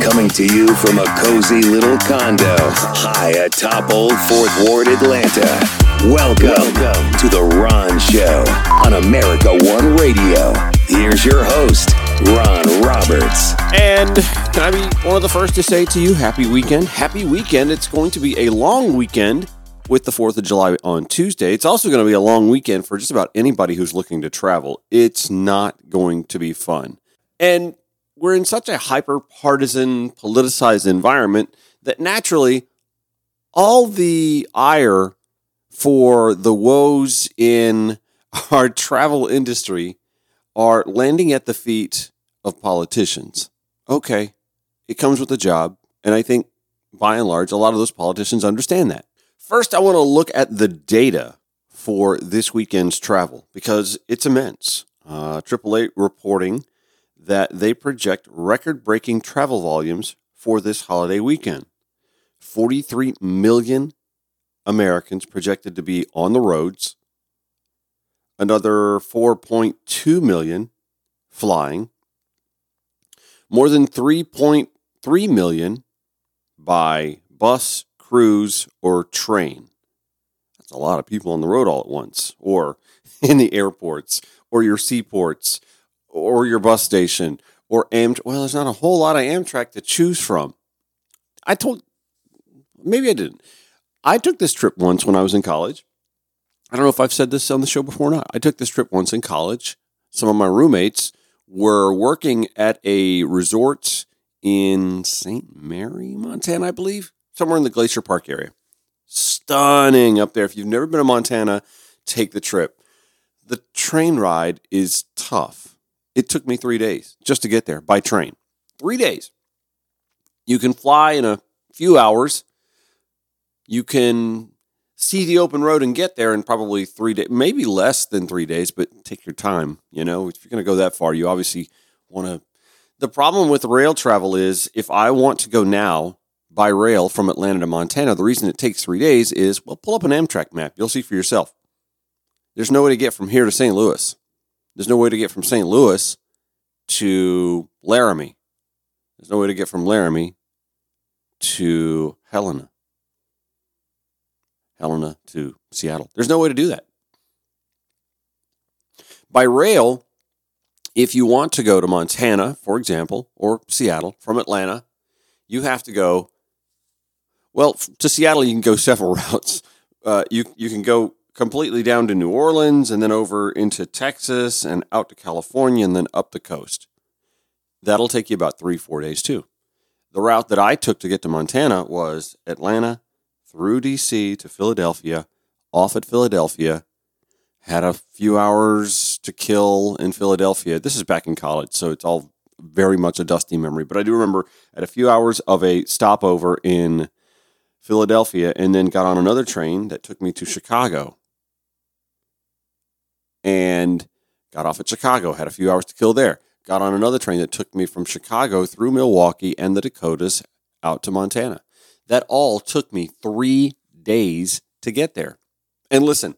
[0.00, 5.46] Coming to you from a cozy little condo high atop Old Fourth Ward, Atlanta.
[6.04, 8.44] Welcome, Welcome to The Ron Show
[8.84, 10.52] on America One Radio.
[10.86, 11.90] Here's your host,
[12.26, 13.54] Ron Roberts.
[13.74, 14.16] And
[14.52, 16.88] can I be one of the first to say to you, happy weekend?
[16.88, 17.70] Happy weekend.
[17.70, 19.50] It's going to be a long weekend
[19.88, 21.52] with the 4th of July on Tuesday.
[21.54, 24.30] It's also going to be a long weekend for just about anybody who's looking to
[24.30, 24.82] travel.
[24.90, 26.98] It's not going to be fun.
[27.38, 27.74] And
[28.22, 31.52] we're in such a hyper partisan, politicized environment
[31.82, 32.68] that naturally
[33.52, 35.16] all the ire
[35.72, 37.98] for the woes in
[38.52, 39.98] our travel industry
[40.54, 42.12] are landing at the feet
[42.44, 43.50] of politicians.
[43.88, 44.34] Okay,
[44.86, 45.76] it comes with the job.
[46.04, 46.46] And I think
[46.92, 49.04] by and large, a lot of those politicians understand that.
[49.36, 54.84] First, I want to look at the data for this weekend's travel because it's immense.
[55.04, 56.64] Uh, AAA reporting
[57.26, 61.66] that they project record breaking travel volumes for this holiday weekend.
[62.40, 63.92] 43 million
[64.66, 66.96] Americans projected to be on the roads,
[68.38, 70.70] another 4.2 million
[71.30, 71.90] flying,
[73.48, 75.84] more than 3.3 million
[76.58, 79.68] by bus, cruise, or train.
[80.58, 82.78] That's a lot of people on the road all at once, or
[83.22, 84.20] in the airports,
[84.50, 85.60] or your seaports,
[86.12, 88.20] or your bus station, or Amtrak.
[88.24, 90.54] Well, there's not a whole lot of Amtrak to choose from.
[91.46, 91.82] I told,
[92.82, 93.42] maybe I didn't.
[94.04, 95.84] I took this trip once when I was in college.
[96.70, 98.26] I don't know if I've said this on the show before or not.
[98.32, 99.76] I took this trip once in college.
[100.10, 101.12] Some of my roommates
[101.46, 104.06] were working at a resort
[104.42, 105.54] in St.
[105.54, 108.52] Mary, Montana, I believe somewhere in the Glacier Park area.
[109.06, 110.44] Stunning up there.
[110.44, 111.62] If you've never been to Montana,
[112.06, 112.80] take the trip.
[113.46, 115.71] The train ride is tough.
[116.14, 118.36] It took me three days just to get there by train.
[118.78, 119.30] Three days.
[120.46, 121.40] You can fly in a
[121.72, 122.44] few hours.
[123.66, 124.50] You can
[124.96, 128.46] see the open road and get there in probably three days, maybe less than three
[128.46, 129.78] days, but take your time.
[129.90, 131.70] You know, if you're going to go that far, you obviously
[132.08, 132.42] want to.
[132.98, 136.18] The problem with rail travel is if I want to go now,
[136.54, 138.14] by rail from Atlanta to Montana.
[138.14, 140.74] The reason it takes three days is, well, pull up an Amtrak map.
[140.76, 141.54] You'll see for yourself.
[142.54, 143.74] There's no way to get from here to St.
[143.74, 144.14] Louis.
[144.74, 145.66] There's no way to get from St.
[145.66, 146.16] Louis
[146.88, 148.36] to Laramie.
[149.18, 150.34] There's no way to get from Laramie
[151.40, 152.70] to Helena.
[154.78, 156.10] Helena to Seattle.
[156.14, 156.86] There's no way to do that.
[159.30, 160.06] By rail,
[160.94, 164.84] if you want to go to Montana, for example, or Seattle from Atlanta,
[165.46, 166.28] you have to go
[167.54, 169.62] well, to Seattle, you can go several routes.
[170.04, 174.64] Uh, you you can go completely down to New Orleans and then over into Texas
[174.64, 176.88] and out to California and then up the coast.
[177.82, 179.46] That'll take you about three four days too.
[180.12, 183.00] The route that I took to get to Montana was Atlanta
[183.46, 185.26] through DC to Philadelphia,
[185.72, 186.84] off at Philadelphia,
[187.60, 190.78] had a few hours to kill in Philadelphia.
[190.78, 193.84] This is back in college, so it's all very much a dusty memory.
[193.84, 197.08] But I do remember at a few hours of a stopover in
[197.82, 201.16] Philadelphia, and then got on another train that took me to Chicago.
[203.44, 204.06] And
[204.52, 206.38] got off at Chicago, had a few hours to kill there.
[206.66, 210.42] Got on another train that took me from Chicago through Milwaukee and the Dakotas
[210.82, 211.60] out to Montana.
[212.06, 215.38] That all took me three days to get there.
[215.90, 216.36] And listen,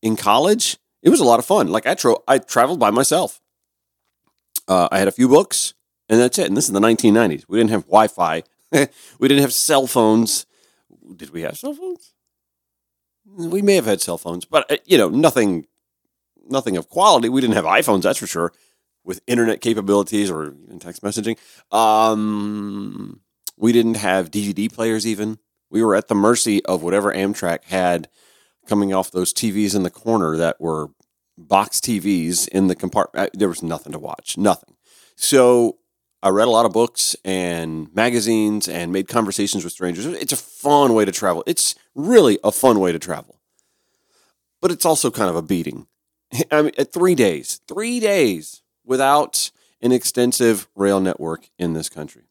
[0.00, 1.68] in college, it was a lot of fun.
[1.68, 3.40] Like I, tro- I traveled by myself.
[4.66, 5.74] Uh, I had a few books,
[6.08, 6.46] and that's it.
[6.46, 7.44] And this is the 1990s.
[7.48, 8.42] We didn't have Wi Fi,
[9.18, 10.46] we didn't have cell phones
[11.16, 12.12] did we have cell phones?
[13.36, 15.66] We may have had cell phones, but uh, you know, nothing,
[16.48, 17.28] nothing of quality.
[17.28, 18.52] We didn't have iPhones, that's for sure,
[19.04, 21.38] with internet capabilities or even text messaging.
[21.74, 23.20] Um,
[23.56, 25.06] we didn't have DVD players.
[25.06, 25.38] Even
[25.70, 28.08] we were at the mercy of whatever Amtrak had
[28.66, 30.90] coming off those TVs in the corner that were
[31.36, 33.28] box TVs in the compartment.
[33.28, 34.74] Uh, there was nothing to watch, nothing.
[35.16, 35.78] So
[36.22, 40.04] I read a lot of books and magazines and made conversations with strangers.
[40.04, 41.44] It's a fun way to travel.
[41.46, 43.40] It's really a fun way to travel.
[44.60, 45.86] But it's also kind of a beating.
[46.50, 52.24] I mean, at three days, three days without an extensive rail network in this country.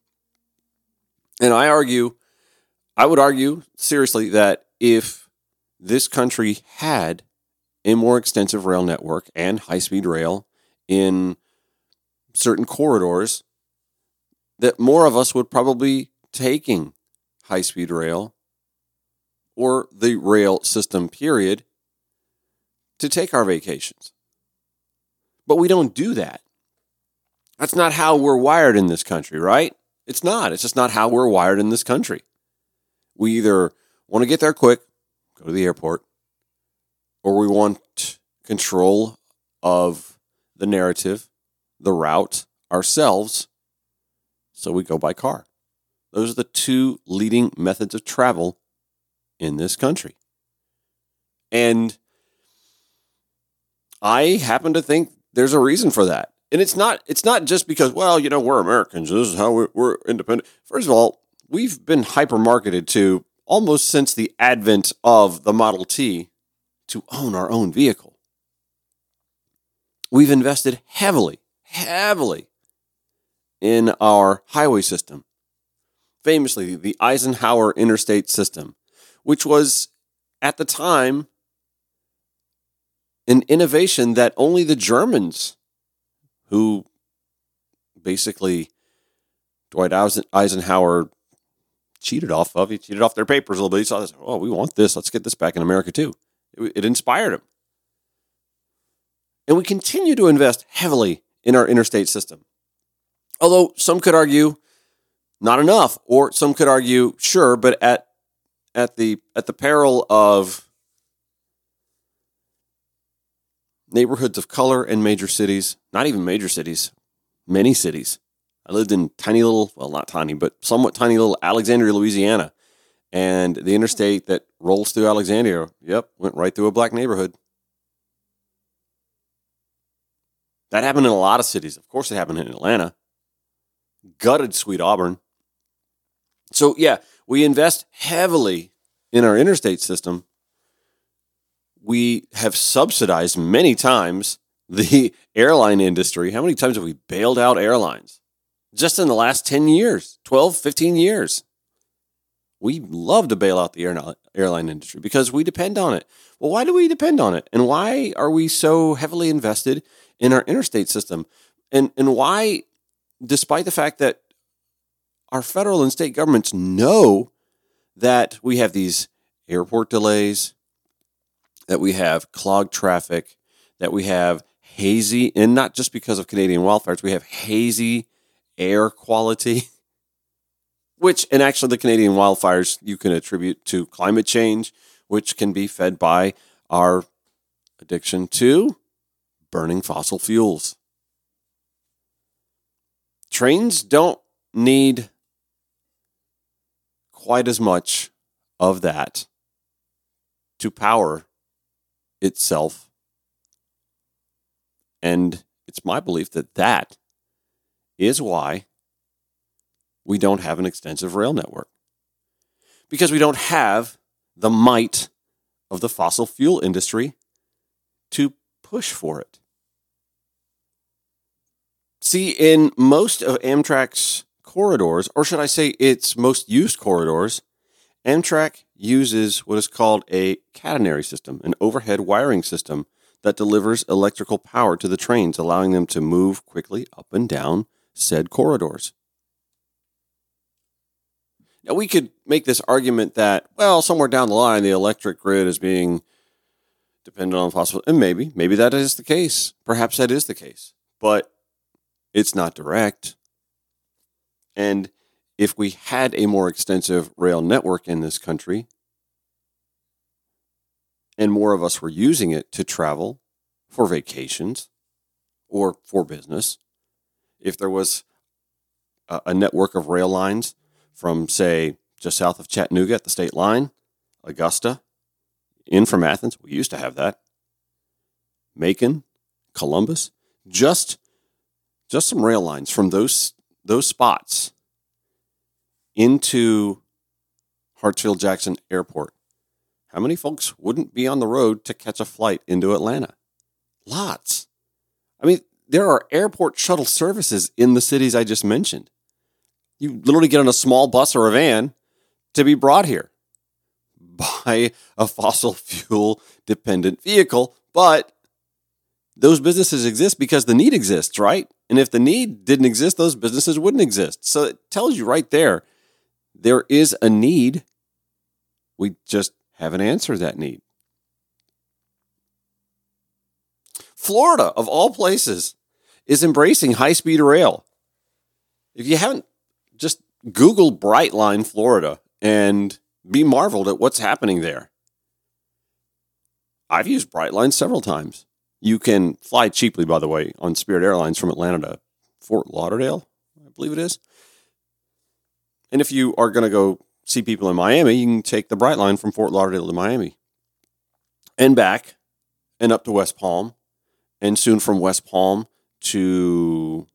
[1.40, 2.16] And I argue,
[2.96, 5.28] I would argue seriously that if
[5.78, 7.22] this country had
[7.84, 10.46] a more extensive rail network and high speed rail
[10.88, 11.36] in
[12.34, 13.44] certain corridors,
[14.58, 16.92] that more of us would probably taking
[17.44, 18.34] high speed rail
[19.56, 21.64] or the rail system period
[22.98, 24.12] to take our vacations.
[25.46, 26.42] But we don't do that.
[27.58, 29.74] That's not how we're wired in this country, right?
[30.06, 30.52] It's not.
[30.52, 32.22] It's just not how we're wired in this country.
[33.16, 33.72] We either
[34.06, 34.80] want to get there quick,
[35.38, 36.02] go to the airport,
[37.22, 39.18] or we want control
[39.62, 40.18] of
[40.56, 41.28] the narrative,
[41.80, 43.48] the route ourselves,
[44.52, 45.46] so we go by car.
[46.12, 48.58] Those are the two leading methods of travel
[49.38, 50.16] in this country.
[51.52, 51.96] And
[54.00, 56.32] I happen to think there's a reason for that.
[56.50, 59.10] And it's not it's not just because well, you know, we're Americans.
[59.10, 60.48] This is how we're, we're independent.
[60.64, 65.84] First of all, we've been hyper marketed to almost since the advent of the Model
[65.84, 66.30] T
[66.88, 68.18] to own our own vehicle.
[70.10, 72.48] We've invested heavily, heavily
[73.60, 75.24] in our highway system.
[76.24, 78.74] Famously, the Eisenhower Interstate System,
[79.22, 79.88] which was
[80.40, 81.26] at the time
[83.28, 85.56] an innovation that only the Germans,
[86.46, 86.84] who
[88.00, 88.70] basically
[89.70, 89.92] Dwight
[90.32, 91.10] Eisenhower
[92.00, 93.78] cheated off of, he cheated off their papers a little bit.
[93.78, 94.96] He saw this, oh, we want this.
[94.96, 96.14] Let's get this back in America too.
[96.56, 97.42] It, it inspired him.
[99.46, 102.44] And we continue to invest heavily in our interstate system.
[103.40, 104.56] Although some could argue
[105.40, 108.08] not enough, or some could argue sure, but at
[108.74, 110.67] at the at the peril of
[113.90, 116.92] neighborhoods of color in major cities, not even major cities,
[117.46, 118.18] many cities.
[118.66, 122.52] I lived in tiny little, well, not tiny, but somewhat tiny little Alexandria, Louisiana.
[123.10, 127.34] And the interstate that rolls through Alexandria, yep, went right through a black neighborhood.
[130.70, 131.78] That happened in a lot of cities.
[131.78, 132.94] Of course, it happened in Atlanta.
[134.18, 135.18] Gutted Sweet Auburn.
[136.52, 138.72] So, yeah, we invest heavily
[139.10, 140.24] in our interstate system.
[141.88, 144.38] We have subsidized many times
[144.68, 146.32] the airline industry.
[146.32, 148.20] How many times have we bailed out airlines?
[148.74, 151.44] Just in the last 10 years, 12, 15 years.
[152.60, 153.84] We love to bail out the
[154.34, 156.06] airline industry because we depend on it.
[156.38, 157.48] Well, why do we depend on it?
[157.54, 159.82] And why are we so heavily invested
[160.18, 161.24] in our interstate system?
[161.72, 162.64] And, and why,
[163.24, 164.20] despite the fact that
[165.30, 167.32] our federal and state governments know
[167.96, 169.08] that we have these
[169.48, 170.54] airport delays,
[171.68, 173.36] that we have clogged traffic,
[173.78, 178.06] that we have hazy, and not just because of Canadian wildfires, we have hazy
[178.56, 179.68] air quality,
[180.98, 184.72] which, and actually, the Canadian wildfires you can attribute to climate change,
[185.06, 186.34] which can be fed by
[186.70, 187.04] our
[187.80, 188.76] addiction to
[189.50, 190.76] burning fossil fuels.
[193.30, 194.18] Trains don't
[194.52, 195.10] need
[197.12, 198.10] quite as much
[198.58, 199.26] of that
[200.58, 201.27] to power
[202.20, 202.90] itself.
[205.02, 206.96] And it's my belief that that
[207.98, 208.66] is why
[210.04, 211.68] we don't have an extensive rail network.
[212.88, 213.98] Because we don't have
[214.36, 215.08] the might
[215.70, 217.14] of the fossil fuel industry
[218.12, 218.32] to
[218.62, 219.38] push for it.
[222.00, 227.42] See, in most of Amtrak's corridors, or should I say its most used corridors,
[228.06, 232.86] Amtrak uses what is called a catenary system, an overhead wiring system
[233.22, 237.66] that delivers electrical power to the trains, allowing them to move quickly up and down
[237.92, 238.92] said corridors.
[241.64, 245.46] Now, we could make this argument that, well, somewhere down the line, the electric grid
[245.46, 246.02] is being
[247.04, 249.52] dependent on fossil, and maybe, maybe that is the case.
[249.66, 251.32] Perhaps that is the case, but
[252.14, 253.16] it's not direct.
[254.54, 254.90] And
[255.38, 258.66] if we had a more extensive rail network in this country,
[261.16, 263.20] and more of us were using it to travel
[263.70, 264.68] for vacations
[265.48, 266.58] or for business,
[267.40, 268.02] if there was
[269.08, 270.54] a, network of rail lines
[270.92, 273.70] from, say, just south of Chattanooga at the state line,
[274.24, 274.80] Augusta,
[275.66, 277.20] in from Athens, we used to have that,
[278.56, 279.04] Macon,
[279.54, 280.10] Columbus,
[280.46, 280.98] just
[281.88, 283.32] just some rail lines from those
[283.64, 284.52] those spots
[285.98, 286.80] into
[287.82, 289.12] Hartsfield Jackson Airport,
[289.88, 293.14] how many folks wouldn't be on the road to catch a flight into Atlanta?
[293.84, 294.46] Lots.
[295.20, 298.90] I mean, there are airport shuttle services in the cities I just mentioned.
[299.78, 301.74] You literally get on a small bus or a van
[302.34, 303.10] to be brought here
[304.00, 308.12] by a fossil fuel dependent vehicle, but
[309.16, 311.48] those businesses exist because the need exists, right?
[311.68, 314.24] And if the need didn't exist, those businesses wouldn't exist.
[314.24, 315.64] So it tells you right there
[316.38, 317.64] there is a need.
[318.76, 320.62] We just haven't answered that need.
[323.94, 325.56] Florida, of all places,
[326.06, 327.64] is embracing high speed rail.
[328.74, 329.24] If you haven't
[329.76, 330.00] just
[330.32, 332.78] Google Brightline, Florida, and
[333.08, 334.70] be marveled at what's happening there.
[336.70, 338.26] I've used Brightline several times.
[338.60, 341.80] You can fly cheaply, by the way, on Spirit Airlines from Atlanta to
[342.20, 343.08] Fort Lauderdale,
[343.44, 343.98] I believe it is.
[345.70, 348.56] And if you are going to go see people in Miami, you can take the
[348.56, 350.16] Brightline from Fort Lauderdale to Miami
[351.36, 351.96] and back
[352.60, 353.54] and up to West Palm,
[354.20, 355.46] and soon from West Palm
[355.80, 356.86] to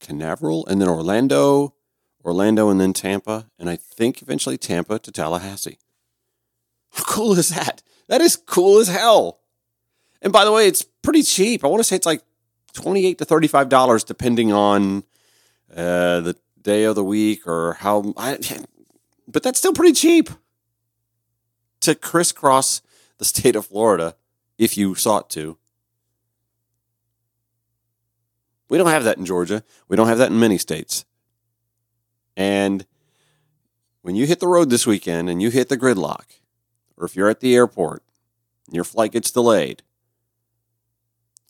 [0.00, 1.74] Canaveral and then Orlando,
[2.24, 5.78] Orlando and then Tampa, and I think eventually Tampa to Tallahassee.
[6.92, 7.82] How cool is that?
[8.08, 9.40] That is cool as hell.
[10.22, 11.64] And by the way, it's pretty cheap.
[11.64, 12.22] I want to say it's like
[12.72, 15.02] twenty-eight to thirty-five dollars, depending on
[15.70, 18.12] uh, the day of the week or how.
[18.16, 18.38] I,
[19.26, 20.30] but that's still pretty cheap
[21.80, 22.82] to crisscross
[23.18, 24.16] the state of Florida
[24.56, 25.56] if you sought to.
[28.68, 29.62] We don't have that in Georgia.
[29.88, 31.04] We don't have that in many states.
[32.36, 32.86] And
[34.02, 36.24] when you hit the road this weekend and you hit the gridlock,
[36.96, 38.02] or if you're at the airport
[38.66, 39.82] and your flight gets delayed,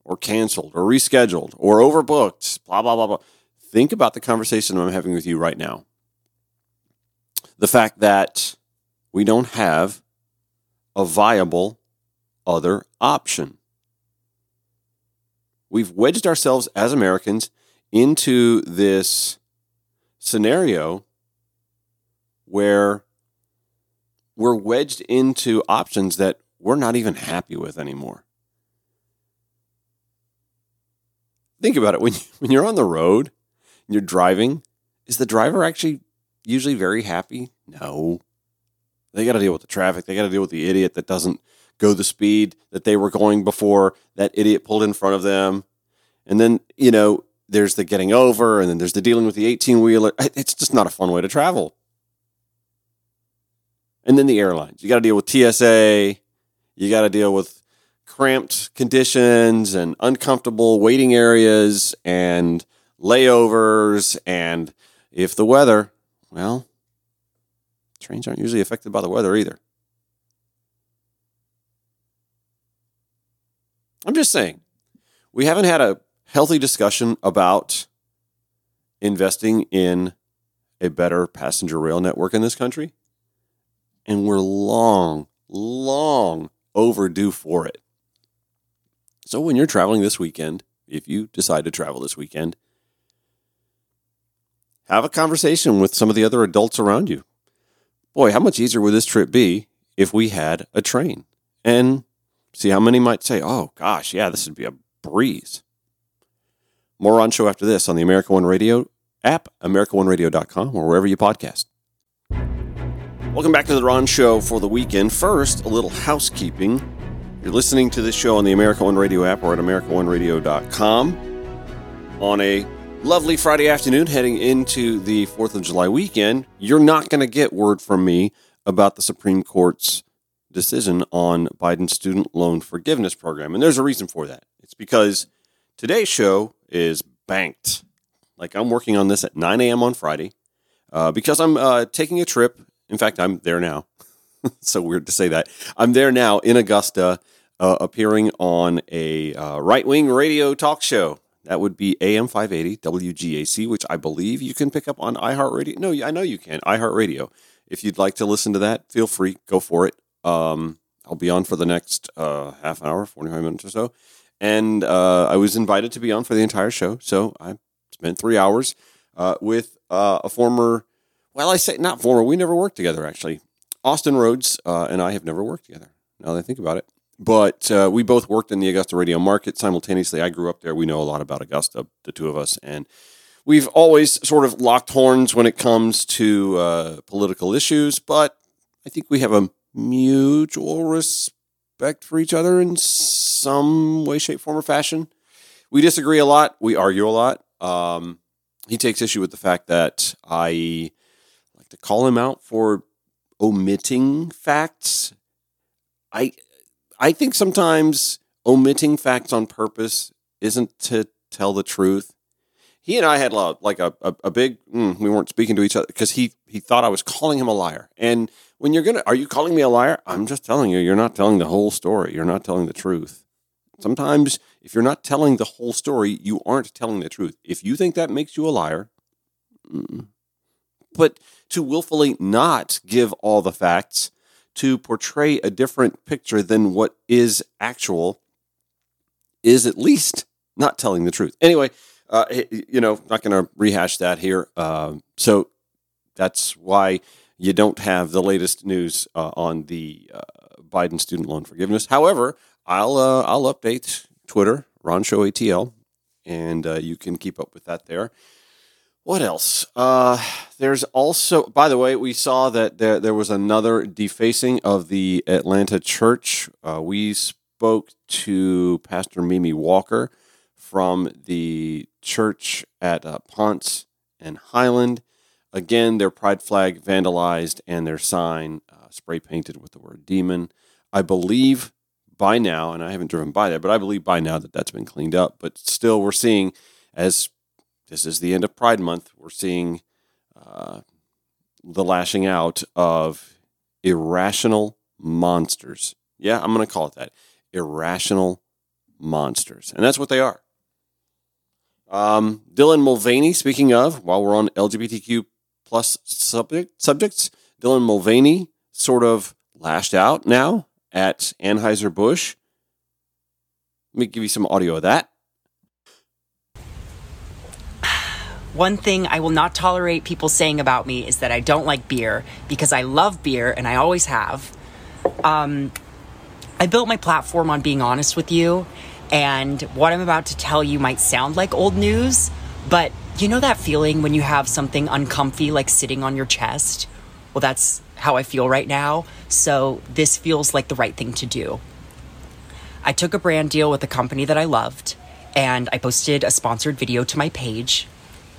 [0.05, 3.19] or canceled, or rescheduled, or overbooked, blah, blah, blah, blah,
[3.71, 5.85] think about the conversation I'm having with you right now.
[7.59, 8.57] The fact that
[9.13, 10.03] we don't have
[10.97, 11.81] a viable
[12.47, 13.59] other option.
[15.71, 17.51] We've wedged ourselves as Americans
[17.93, 19.39] into this
[20.19, 21.05] scenario
[22.47, 23.05] where
[24.35, 28.25] we're wedged into options that we're not even happy with anymore.
[31.61, 33.31] Think about it when you, when you're on the road
[33.89, 34.63] you're driving,
[35.07, 36.01] is the driver actually
[36.45, 37.51] usually very happy?
[37.67, 38.21] No.
[39.15, 40.05] They got to deal with the traffic.
[40.05, 41.41] They got to deal with the idiot that doesn't
[41.79, 45.65] go the speed that they were going before that idiot pulled in front of them.
[46.27, 49.47] And then, you know, there's the getting over and then there's the dealing with the
[49.47, 50.13] 18 wheeler.
[50.19, 51.75] It's just not a fun way to travel.
[54.05, 54.83] And then the airlines.
[54.83, 56.17] You got to deal with TSA.
[56.77, 57.63] You got to deal with
[58.07, 62.65] cramped conditions and uncomfortable waiting areas and
[63.01, 64.19] layovers.
[64.27, 64.73] And
[65.11, 65.93] if the weather,
[66.31, 66.67] well,
[68.01, 69.59] trains aren't usually affected by the weather either.
[74.07, 74.61] I'm just saying,
[75.33, 77.87] we haven't had a healthy discussion about
[79.01, 80.13] investing in
[80.81, 82.93] a better passenger rail network in this country.
[84.07, 87.83] And we're long, long overdue for it.
[89.27, 92.57] So when you're traveling this weekend, if you decide to travel this weekend,
[94.89, 97.25] have a conversation with some of the other adults around you.
[98.15, 101.25] Boy, how much easier would this trip be if we had a train?
[101.65, 102.05] And
[102.55, 105.63] see how many might say, oh gosh, yeah, this would be a breeze.
[106.99, 108.91] More on show after this on the America One Radio
[109.23, 111.67] app, AmericaOneRadio.com, or wherever you podcast.
[113.35, 115.13] Welcome back to the Ron Show for the weekend.
[115.13, 116.81] First, a little housekeeping.
[117.43, 121.17] You're listening to this show on the America One Radio app or at AmericaOneRadio.com
[122.21, 122.67] on a
[123.05, 126.47] lovely Friday afternoon heading into the 4th of July weekend.
[126.59, 128.33] You're not going to get word from me
[128.67, 130.03] about the Supreme Court's
[130.51, 133.55] decision on Biden's student loan forgiveness program.
[133.55, 134.45] And there's a reason for that.
[134.63, 135.29] It's because
[135.77, 137.85] today's show is banked.
[138.37, 139.83] Like I'm working on this at 9 a.m.
[139.83, 140.33] on Friday
[140.93, 142.61] uh, because I'm uh, taking a trip.
[142.89, 143.87] In fact, I'm there now.
[144.61, 145.49] so weird to say that.
[145.77, 147.21] I'm there now in Augusta,
[147.61, 151.19] uh, appearing on a uh, right wing radio talk show.
[151.49, 155.79] That would be AM 580 WGAC, which I believe you can pick up on iHeartRadio.
[155.79, 156.61] No, I know you can.
[156.61, 157.33] iHeartRadio.
[157.67, 159.39] If you'd like to listen to that, feel free.
[159.47, 159.95] Go for it.
[160.23, 163.93] Um, I'll be on for the next uh, half hour, 45 minutes or so
[164.41, 166.99] and uh, I was invited to be on for the entire show.
[167.01, 167.57] So I
[167.93, 168.75] spent three hours
[169.17, 170.85] uh, with uh, a former,
[171.35, 173.41] well, I say not former, we never worked together actually.
[173.85, 175.93] Austin Rhodes uh, and I have never worked together.
[176.21, 176.87] Now that I think about it,
[177.19, 180.21] but uh, we both worked in the Augusta radio market simultaneously.
[180.21, 180.75] I grew up there.
[180.75, 182.87] We know a lot about Augusta, the two of us, and
[183.45, 187.99] we've always sort of locked horns when it comes to uh, political issues.
[187.99, 188.37] But
[188.87, 194.57] I think we have a mutual respect for each other in some way, shape, form,
[194.57, 195.09] or fashion.
[195.71, 196.57] We disagree a lot.
[196.61, 197.45] We argue a lot.
[197.61, 198.21] Um,
[198.69, 200.93] he takes issue with the fact that I
[201.57, 202.85] like to call him out for
[203.41, 205.15] omitting facts.
[206.13, 206.33] I
[206.99, 212.13] I think sometimes omitting facts on purpose isn't to tell the truth.
[212.81, 215.77] He and I had like a, a, a big, mm, we weren't speaking to each
[215.77, 217.91] other because he, he thought I was calling him a liar.
[217.99, 219.99] And when you're going to, are you calling me a liar?
[220.07, 222.15] I'm just telling you, you're not telling the whole story.
[222.15, 223.25] You're not telling the truth.
[223.81, 227.37] Sometimes, if you're not telling the whole story, you aren't telling the truth.
[227.45, 228.91] If you think that makes you a liar,
[230.95, 234.11] but to willfully not give all the facts,
[234.59, 238.21] to portray a different picture than what is actual,
[239.43, 241.37] is at least not telling the truth.
[241.41, 241.71] Anyway,
[242.11, 244.49] uh, you know, not going to rehash that here.
[244.57, 245.49] Uh, so
[246.17, 247.01] that's why
[247.37, 250.21] you don't have the latest news uh, on the uh,
[250.61, 251.87] Biden student loan forgiveness.
[251.87, 252.37] However,
[252.67, 255.73] I'll uh, I'll update Twitter, Ron Show ATL,
[256.27, 258.11] and uh, you can keep up with that there.
[259.09, 259.65] What else?
[259.75, 260.23] Uh,
[260.59, 265.25] there's also, by the way, we saw that there, there was another defacing of the
[265.27, 266.51] Atlanta church.
[266.63, 270.11] Uh, we spoke to Pastor Mimi Walker
[270.55, 273.87] from the church at uh, Ponce
[274.21, 275.01] and Highland.
[275.55, 280.53] Again, their pride flag vandalized and their sign uh, spray painted with the word demon.
[280.93, 281.73] I believe
[282.19, 284.71] by now, and I haven't driven by there, but I believe by now that that's
[284.71, 285.37] been cleaned up.
[285.39, 286.53] But still, we're seeing
[286.93, 287.31] as
[287.89, 289.11] this is the end of Pride Month.
[289.17, 289.81] We're seeing
[290.37, 290.83] uh,
[291.65, 293.39] the lashing out of
[293.83, 295.95] irrational monsters.
[296.19, 297.13] Yeah, I'm going to call it that
[297.53, 298.43] irrational
[298.99, 299.73] monsters.
[299.75, 300.43] And that's what they are.
[301.91, 305.25] Um, Dylan Mulvaney, speaking of, while we're on LGBTQ
[305.65, 307.31] plus subject, subjects,
[307.61, 312.37] Dylan Mulvaney sort of lashed out now at Anheuser-Busch.
[313.95, 315.11] Let me give you some audio of that.
[318.55, 321.87] One thing I will not tolerate people saying about me is that I don't like
[321.87, 324.57] beer because I love beer and I always have.
[325.23, 325.71] Um,
[326.59, 328.67] I built my platform on being honest with you,
[329.13, 332.31] and what I'm about to tell you might sound like old news,
[332.69, 336.89] but you know that feeling when you have something uncomfy like sitting on your chest?
[337.33, 341.27] Well, that's how I feel right now, so this feels like the right thing to
[341.27, 341.61] do.
[342.83, 344.97] I took a brand deal with a company that I loved,
[345.37, 347.87] and I posted a sponsored video to my page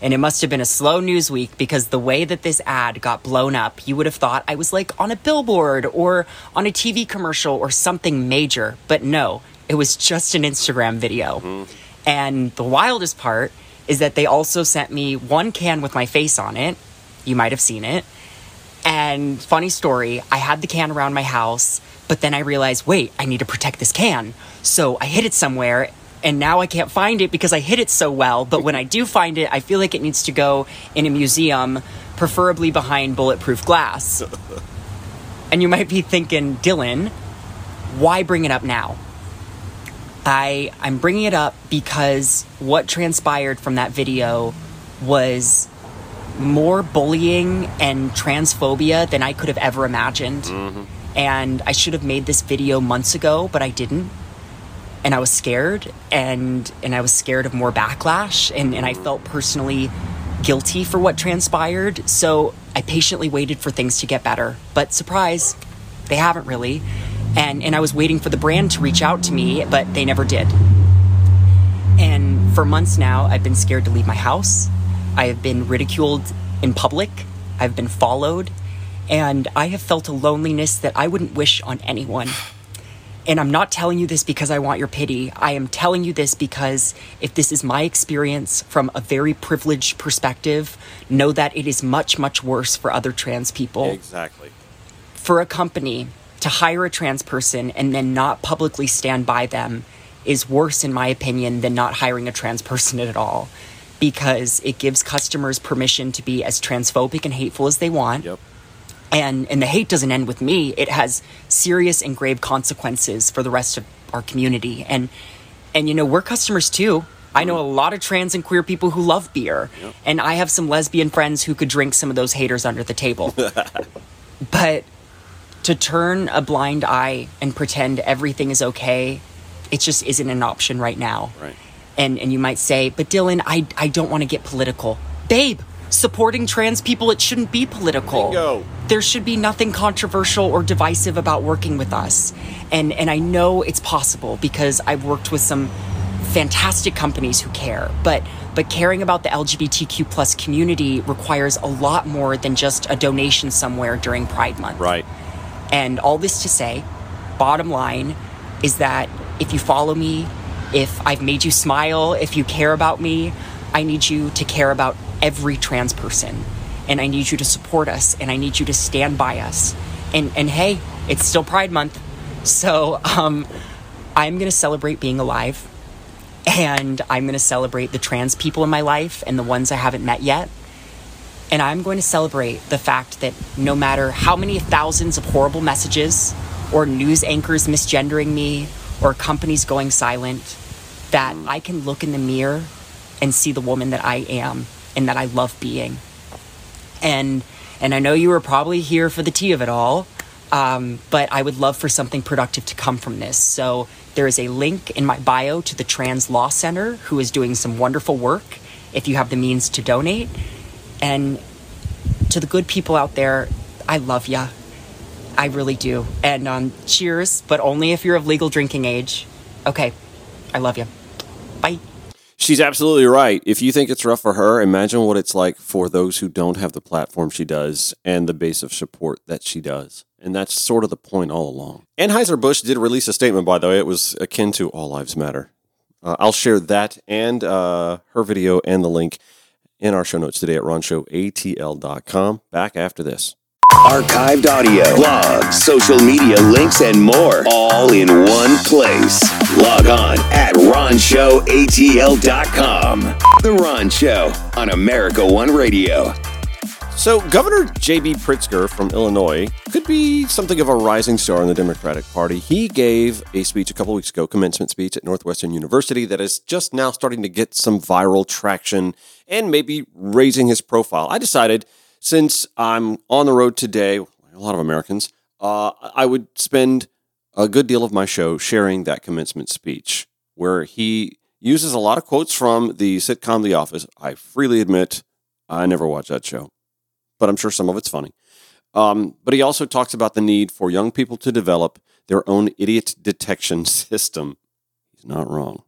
[0.01, 3.01] and it must have been a slow news week because the way that this ad
[3.01, 6.25] got blown up, you would have thought I was like on a billboard or
[6.55, 8.77] on a TV commercial or something major.
[8.87, 11.39] But no, it was just an Instagram video.
[11.39, 11.71] Mm-hmm.
[12.05, 13.51] And the wildest part
[13.87, 16.77] is that they also sent me one can with my face on it.
[17.25, 18.05] You might have seen it.
[18.85, 23.11] And funny story, I had the can around my house, but then I realized, wait,
[23.19, 24.33] I need to protect this can.
[24.61, 25.91] So I hid it somewhere
[26.23, 28.45] and now I can't find it because I hid it so well.
[28.45, 31.09] But when I do find it, I feel like it needs to go in a
[31.09, 31.81] museum,
[32.17, 34.23] preferably behind bulletproof glass.
[35.51, 37.09] and you might be thinking, Dylan,
[37.97, 38.97] why bring it up now?
[40.25, 44.53] I I'm bringing it up because what transpired from that video
[45.01, 45.67] was
[46.37, 50.43] more bullying and transphobia than I could have ever imagined.
[50.43, 50.83] Mm-hmm.
[51.15, 54.09] And I should have made this video months ago, but I didn't
[55.03, 58.93] and I was scared and and I was scared of more backlash and, and I
[58.93, 59.89] felt personally
[60.43, 62.07] guilty for what transpired.
[62.09, 64.55] So I patiently waited for things to get better.
[64.73, 65.55] But surprise,
[66.07, 66.81] they haven't really.
[67.35, 70.05] And and I was waiting for the brand to reach out to me, but they
[70.05, 70.47] never did.
[71.99, 74.69] And for months now, I've been scared to leave my house.
[75.17, 76.23] I have been ridiculed
[76.61, 77.09] in public.
[77.59, 78.51] I've been followed.
[79.09, 82.29] And I have felt a loneliness that I wouldn't wish on anyone.
[83.29, 85.31] And I'm not telling you this because I want your pity.
[85.35, 89.99] I am telling you this because if this is my experience from a very privileged
[89.99, 90.75] perspective,
[91.11, 93.91] know that it is much, much worse for other trans people.
[93.91, 94.49] Exactly.
[95.13, 96.07] For a company
[96.39, 99.85] to hire a trans person and then not publicly stand by them
[100.25, 103.47] is worse, in my opinion, than not hiring a trans person at all
[103.99, 108.25] because it gives customers permission to be as transphobic and hateful as they want.
[108.25, 108.39] Yep
[109.11, 113.43] and and the hate doesn't end with me it has serious and grave consequences for
[113.43, 115.09] the rest of our community and
[115.73, 118.89] and you know we're customers too I know a lot of trans and queer people
[118.89, 119.93] who love beer, yep.
[120.05, 122.93] and I have some lesbian friends who could drink some of those haters under the
[122.93, 123.35] table.
[124.51, 124.83] but
[125.63, 129.21] to turn a blind eye and pretend everything is okay,
[129.71, 131.31] it just isn't an option right now.
[131.39, 131.55] Right.
[131.97, 135.61] And and you might say, but Dylan, I I don't want to get political, babe
[135.89, 138.25] supporting trans people, it shouldn't be political.
[138.25, 138.63] Bingo.
[138.87, 142.33] There should be nothing controversial or divisive about working with us.
[142.71, 145.69] And and I know it's possible because I've worked with some
[146.33, 148.23] fantastic companies who care, but
[148.55, 153.51] but caring about the LGBTQ plus community requires a lot more than just a donation
[153.51, 154.79] somewhere during Pride Month.
[154.79, 155.05] Right.
[155.71, 156.83] And all this to say,
[157.37, 158.15] bottom line
[158.63, 160.27] is that if you follow me,
[160.73, 163.33] if I've made you smile, if you care about me,
[163.73, 166.43] I need you to care about every trans person.
[166.87, 169.75] And I need you to support us and I need you to stand by us.
[170.13, 171.99] And and hey, it's still Pride Month.
[172.47, 173.47] So um,
[174.15, 175.65] I'm gonna celebrate being alive.
[176.47, 180.03] And I'm gonna celebrate the trans people in my life and the ones I haven't
[180.03, 180.49] met yet.
[181.51, 185.61] And I'm going to celebrate the fact that no matter how many thousands of horrible
[185.61, 186.35] messages,
[186.71, 188.67] or news anchors misgendering me,
[189.01, 190.55] or companies going silent,
[191.09, 192.61] that I can look in the mirror
[193.19, 195.97] and see the woman that I am and that I love being.
[197.01, 197.43] And
[197.81, 200.05] and I know you were probably here for the tea of it all,
[200.51, 203.37] um, but I would love for something productive to come from this.
[203.37, 207.31] So there is a link in my bio to the Trans Law Center, who is
[207.31, 208.59] doing some wonderful work.
[208.91, 210.27] If you have the means to donate,
[211.01, 211.39] and
[212.31, 213.47] to the good people out there,
[213.87, 214.47] I love ya.
[215.37, 216.05] I really do.
[216.23, 219.25] And um, cheers, but only if you're of legal drinking age.
[219.65, 219.93] Okay,
[220.53, 220.85] I love you.
[221.61, 221.79] Bye.
[222.49, 223.43] She's absolutely right.
[223.45, 226.57] If you think it's rough for her, imagine what it's like for those who don't
[226.57, 230.03] have the platform she does and the base of support that she does.
[230.17, 231.85] And that's sort of the point all along.
[231.99, 233.77] Anheuser-Busch did release a statement, by the way.
[233.77, 235.51] It was akin to All Lives Matter.
[236.01, 239.19] Uh, I'll share that and uh, her video and the link
[239.77, 242.41] in our show notes today at ronshowatl.com.
[242.49, 243.35] Back after this.
[243.71, 249.21] Archived audio, blogs, social media links, and more, all in one place.
[249.57, 252.99] Log on at RonShowATL.com.
[253.41, 256.13] The Ron Show on America One Radio.
[256.97, 258.15] So, Governor J.B.
[258.15, 262.39] Pritzker from Illinois could be something of a rising star in the Democratic Party.
[262.39, 266.39] He gave a speech a couple weeks ago, commencement speech at Northwestern University, that is
[266.39, 268.93] just now starting to get some viral traction
[269.27, 271.07] and maybe raising his profile.
[271.09, 271.65] I decided
[271.99, 275.09] since I'm on the road today, a lot of Americans,
[275.39, 276.87] uh, I would spend
[277.35, 281.97] a good deal of my show sharing that commencement speech, where he uses a lot
[281.97, 283.85] of quotes from the sitcom The Office.
[283.99, 285.03] I freely admit
[285.47, 286.49] I never watched that show,
[287.19, 288.13] but I'm sure some of it's funny.
[288.73, 292.49] Um, but he also talks about the need for young people to develop their own
[292.57, 294.37] idiot detection system.
[294.95, 295.63] He's not wrong.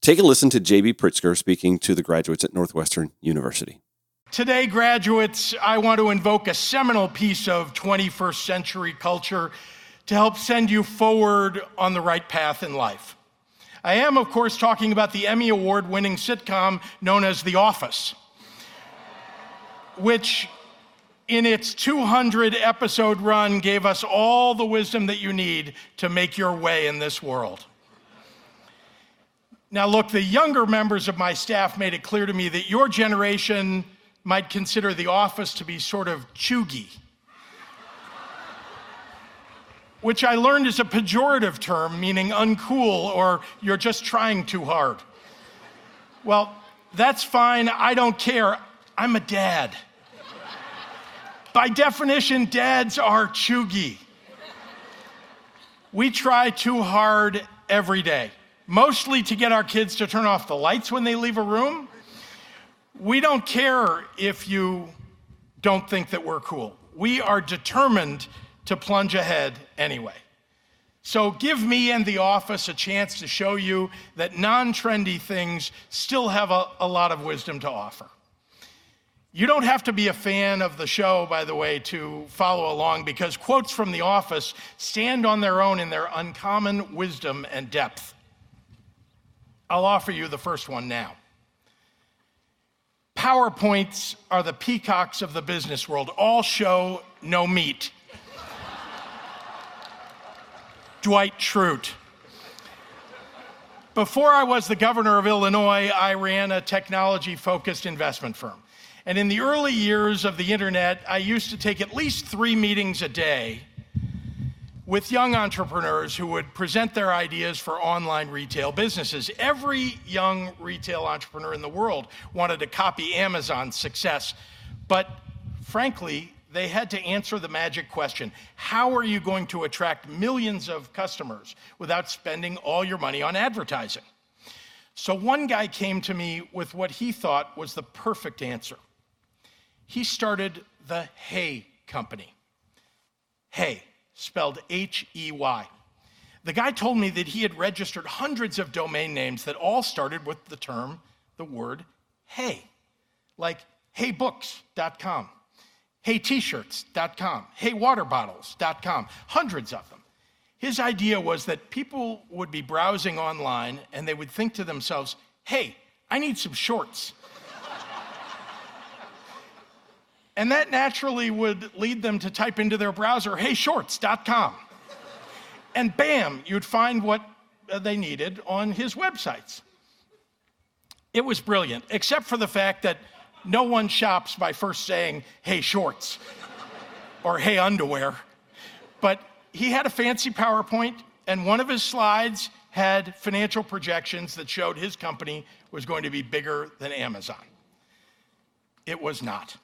[0.00, 0.94] Take a listen to J.B.
[0.94, 3.80] Pritzker speaking to the graduates at Northwestern University.
[4.36, 9.50] Today, graduates, I want to invoke a seminal piece of 21st century culture
[10.04, 13.16] to help send you forward on the right path in life.
[13.82, 18.14] I am, of course, talking about the Emmy Award winning sitcom known as The Office,
[19.96, 20.50] which
[21.28, 26.36] in its 200 episode run gave us all the wisdom that you need to make
[26.36, 27.64] your way in this world.
[29.70, 32.86] Now, look, the younger members of my staff made it clear to me that your
[32.86, 33.86] generation
[34.26, 36.88] might consider The Office to be sort of cheugy,
[40.00, 44.96] which I learned is a pejorative term meaning uncool or you're just trying too hard.
[46.24, 46.52] Well,
[46.92, 47.68] that's fine.
[47.68, 48.58] I don't care.
[48.98, 49.76] I'm a dad.
[51.52, 53.96] By definition, dads are cheugy.
[55.92, 58.32] We try too hard every day,
[58.66, 61.88] mostly to get our kids to turn off the lights when they leave a room
[63.00, 64.88] we don't care if you
[65.60, 66.76] don't think that we're cool.
[66.94, 68.26] We are determined
[68.66, 70.14] to plunge ahead anyway.
[71.02, 75.70] So give me and the office a chance to show you that non trendy things
[75.88, 78.06] still have a, a, lot of wisdom to offer.
[79.30, 82.72] You don't have to be a fan of the show, by the way, to follow
[82.72, 87.70] along because quotes from The Office stand on their own in their uncommon wisdom and
[87.70, 88.14] depth.
[89.70, 91.16] I'll offer you the first one now.
[93.16, 97.90] PowerPoints are the peacocks of the business world all show, no meat.
[101.00, 101.92] Dwight Schrute.
[103.94, 108.62] Before I was the governor of Illinois, I ran a technology focused investment firm.
[109.06, 112.54] And in the early years of the internet, I used to take at least three
[112.54, 113.60] meetings a day
[114.86, 119.30] with young entrepreneurs who would present their ideas for online retail businesses.
[119.38, 124.34] Every young retail entrepreneur in the world wanted to copy Amazon's success,
[124.86, 125.08] but
[125.64, 130.68] frankly, they had to answer the magic question How are you going to attract millions
[130.68, 134.04] of customers without spending all your money on advertising?
[134.94, 138.76] So one guy came to me with what he thought was the perfect answer.
[139.86, 142.32] He started the Hey Company.
[143.50, 143.82] Hey,
[144.16, 145.68] spelled H E Y.
[146.42, 150.26] The guy told me that he had registered hundreds of domain names that all started
[150.26, 151.00] with the term,
[151.36, 151.84] the word
[152.28, 152.64] hey,
[153.38, 153.58] like
[153.96, 155.28] heybooks.com,
[156.04, 160.02] heytshirts.com, heywaterbottles.com, hundreds of them.
[160.58, 165.14] His idea was that people would be browsing online and they would think to themselves,
[165.44, 165.76] hey,
[166.10, 167.12] I need some shorts.
[170.36, 174.54] And that naturally would lead them to type into their browser, heyshorts.com.
[175.74, 177.22] And bam, you'd find what
[177.70, 179.62] uh, they needed on his websites.
[181.12, 182.98] It was brilliant, except for the fact that
[183.44, 186.18] no one shops by first saying, hey, shorts
[187.24, 188.14] or hey, underwear.
[189.00, 189.20] But
[189.52, 190.96] he had a fancy PowerPoint,
[191.26, 196.10] and one of his slides had financial projections that showed his company was going to
[196.10, 197.42] be bigger than Amazon.
[198.84, 199.56] It was not.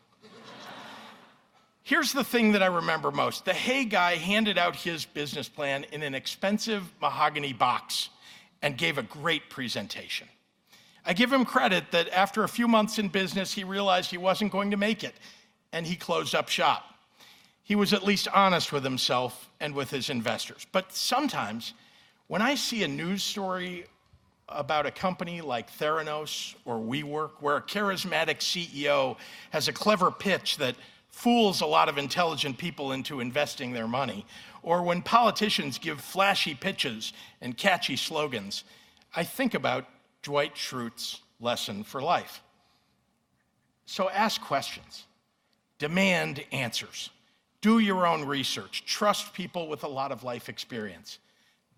[1.85, 5.85] Here's the thing that I remember most the Hey guy handed out his business plan
[5.91, 8.09] in an expensive mahogany box
[8.63, 10.29] and gave a great presentation.
[11.05, 14.53] I give him credit that after a few months in business, he realized he wasn't
[14.53, 15.15] going to make it
[15.73, 16.85] and he closed up shop.
[17.65, 20.67] He was at least honest with himself and with his investors.
[20.71, 21.75] But sometimes,
[22.29, 23.87] when I see a news story
[24.49, 29.17] about a company like Theranos or WeWork, where a charismatic CEO
[29.51, 30.77] has a clever pitch that
[31.13, 34.27] fools a lot of intelligent people into investing their money,
[34.63, 38.65] or when politicians give flashy pitches and catchy slogans,
[39.15, 39.87] I think about
[40.23, 42.43] Dwight Schrute's lesson for life.
[43.87, 45.05] So ask questions,
[45.79, 47.11] demand answers,
[47.61, 51.19] do your own research, trust people with a lot of life experience,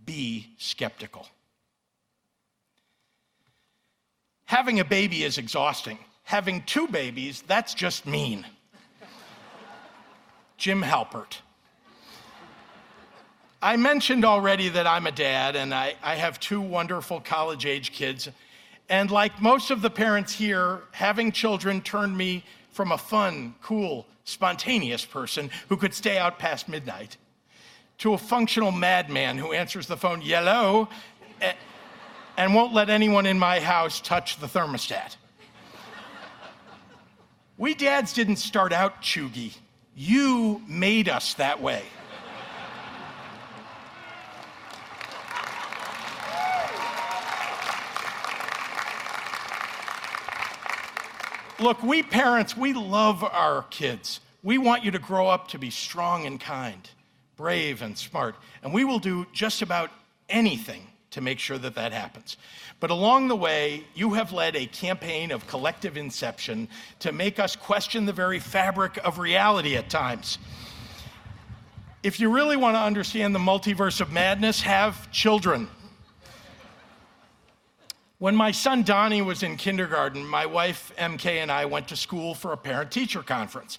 [0.06, 1.26] be skeptical.
[4.44, 5.98] Having a baby is exhausting.
[6.22, 8.46] Having two babies, that's just mean.
[10.64, 11.40] Jim Halpert.
[13.60, 17.92] I mentioned already that I'm a dad and I, I have two wonderful college age
[17.92, 18.30] kids.
[18.88, 24.06] And like most of the parents here, having children turned me from a fun, cool,
[24.24, 27.18] spontaneous person who could stay out past midnight
[27.98, 30.88] to a functional madman who answers the phone, yellow,
[32.38, 35.16] and won't let anyone in my house touch the thermostat.
[37.58, 39.56] We dads didn't start out cheugy.
[39.96, 41.82] You made us that way.
[51.60, 54.20] Look, we parents, we love our kids.
[54.42, 56.88] We want you to grow up to be strong and kind,
[57.36, 59.90] brave and smart, and we will do just about
[60.28, 62.36] anything to make sure that that happens.
[62.80, 67.54] But along the way, you have led a campaign of collective inception to make us
[67.54, 70.38] question the very fabric of reality at times.
[72.02, 75.68] If you really want to understand the multiverse of madness, have children.
[78.18, 82.34] When my son Donnie was in kindergarten, my wife MK and I went to school
[82.34, 83.78] for a parent teacher conference.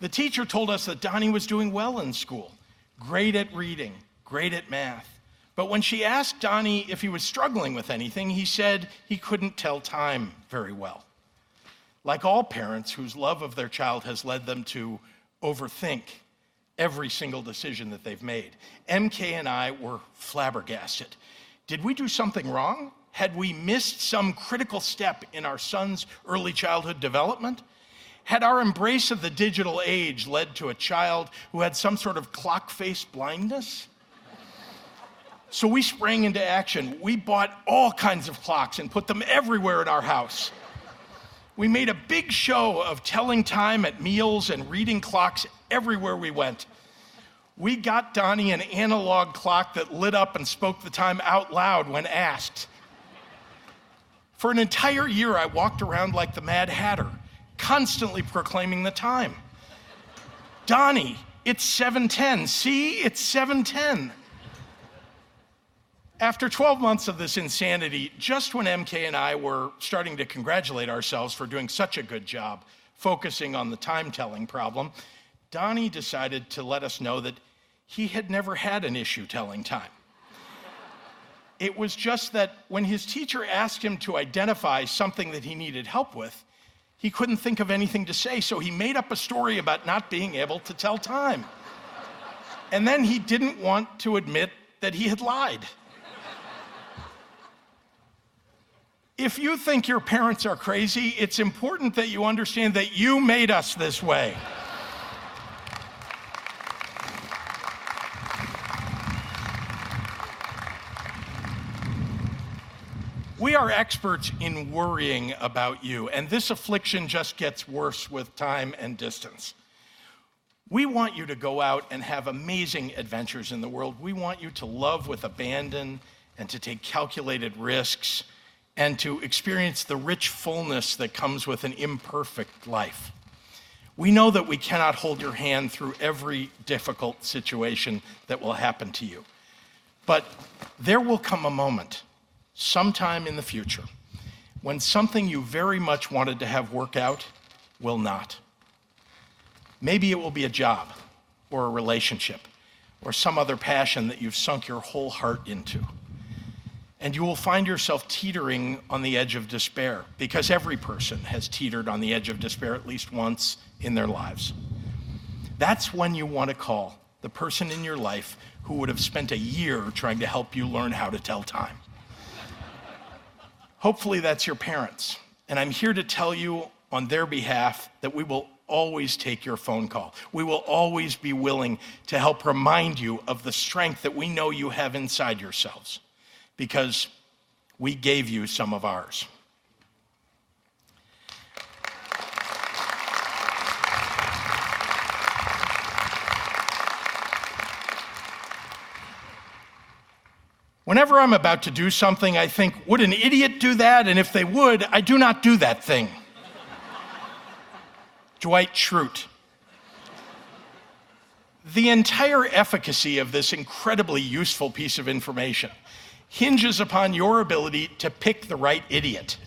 [0.00, 2.52] The teacher told us that Donnie was doing well in school,
[3.00, 5.13] great at reading, great at math.
[5.56, 9.56] But when she asked Donnie if he was struggling with anything, he said he couldn't
[9.56, 11.04] tell time very well.
[12.02, 14.98] Like all parents whose love of their child has led them to
[15.42, 16.02] overthink
[16.76, 18.50] every single decision that they've made,
[18.88, 21.16] MK and I were flabbergasted.
[21.66, 22.92] Did we do something wrong?
[23.12, 27.62] Had we missed some critical step in our son's early childhood development?
[28.24, 32.16] Had our embrace of the digital age led to a child who had some sort
[32.16, 33.86] of clock face blindness?
[35.54, 36.98] So we sprang into action.
[37.00, 40.50] We bought all kinds of clocks and put them everywhere in our house.
[41.56, 46.32] We made a big show of telling time at meals and reading clocks everywhere we
[46.32, 46.66] went.
[47.56, 51.88] We got Donnie an analog clock that lit up and spoke the time out loud
[51.88, 52.66] when asked.
[54.36, 57.06] For an entire year, I walked around like the Mad Hatter,
[57.58, 59.36] constantly proclaiming the time.
[60.66, 62.48] Donnie, it's 7:10.
[62.48, 64.10] See, it's 7:10.
[66.24, 70.88] After 12 months of this insanity, just when MK and I were starting to congratulate
[70.88, 74.90] ourselves for doing such a good job focusing on the time telling problem,
[75.50, 77.34] Donnie decided to let us know that
[77.86, 79.90] he had never had an issue telling time.
[81.58, 85.86] It was just that when his teacher asked him to identify something that he needed
[85.86, 86.42] help with,
[86.96, 90.08] he couldn't think of anything to say, so he made up a story about not
[90.08, 91.44] being able to tell time.
[92.72, 95.66] And then he didn't want to admit that he had lied.
[99.16, 103.48] If you think your parents are crazy, it's important that you understand that you made
[103.48, 104.36] us this way.
[113.38, 118.74] We are experts in worrying about you, and this affliction just gets worse with time
[118.80, 119.54] and distance.
[120.70, 123.94] We want you to go out and have amazing adventures in the world.
[124.00, 126.00] We want you to love with abandon
[126.36, 128.24] and to take calculated risks
[128.76, 133.12] and to experience the rich fullness that comes with an imperfect life.
[133.96, 138.90] We know that we cannot hold your hand through every difficult situation that will happen
[138.92, 139.24] to you.
[140.06, 140.24] But
[140.78, 142.02] there will come a moment,
[142.54, 143.84] sometime in the future,
[144.62, 147.26] when something you very much wanted to have work out
[147.80, 148.38] will not.
[149.80, 150.88] Maybe it will be a job
[151.50, 152.40] or a relationship
[153.02, 155.80] or some other passion that you've sunk your whole heart into.
[157.04, 161.48] And you will find yourself teetering on the edge of despair because every person has
[161.48, 164.54] teetered on the edge of despair at least once in their lives.
[165.58, 169.32] That's when you want to call the person in your life who would have spent
[169.32, 171.76] a year trying to help you learn how to tell time.
[173.80, 175.18] Hopefully, that's your parents.
[175.46, 179.58] And I'm here to tell you on their behalf that we will always take your
[179.58, 180.14] phone call.
[180.32, 184.48] We will always be willing to help remind you of the strength that we know
[184.48, 186.00] you have inside yourselves
[186.56, 187.08] because
[187.78, 189.26] we gave you some of ours.
[200.84, 204.06] Whenever I'm about to do something, I think, would an idiot do that?
[204.06, 206.08] And if they would, I do not do that thing.
[208.40, 209.24] Dwight Schrute.
[211.74, 215.70] The entire efficacy of this incredibly useful piece of information
[216.34, 219.38] hinges upon your ability to pick the right idiot.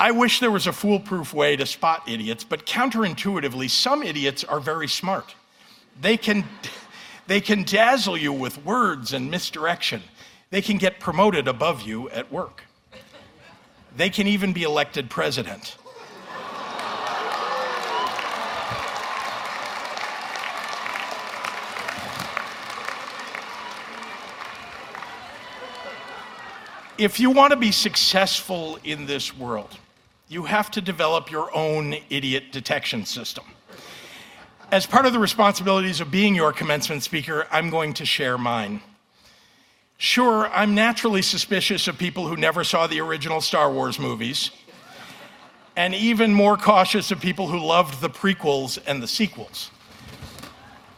[0.00, 4.60] I wish there was a foolproof way to spot idiots, but counterintuitively, some idiots are
[4.60, 5.34] very smart.
[6.00, 6.44] They can.
[7.26, 10.02] They can dazzle you with words and misdirection.
[10.50, 12.64] They can get promoted above you at work.
[13.96, 15.76] They can even be elected president.
[26.96, 29.76] If you want to be successful in this world,
[30.28, 33.44] you have to develop your own idiot detection system.
[34.70, 38.80] As part of the responsibilities of being your commencement speaker, I'm going to share mine.
[39.98, 44.52] Sure, I'm naturally suspicious of people who never saw the original Star Wars movies,
[45.76, 49.72] and even more cautious of people who loved the prequels and the sequels.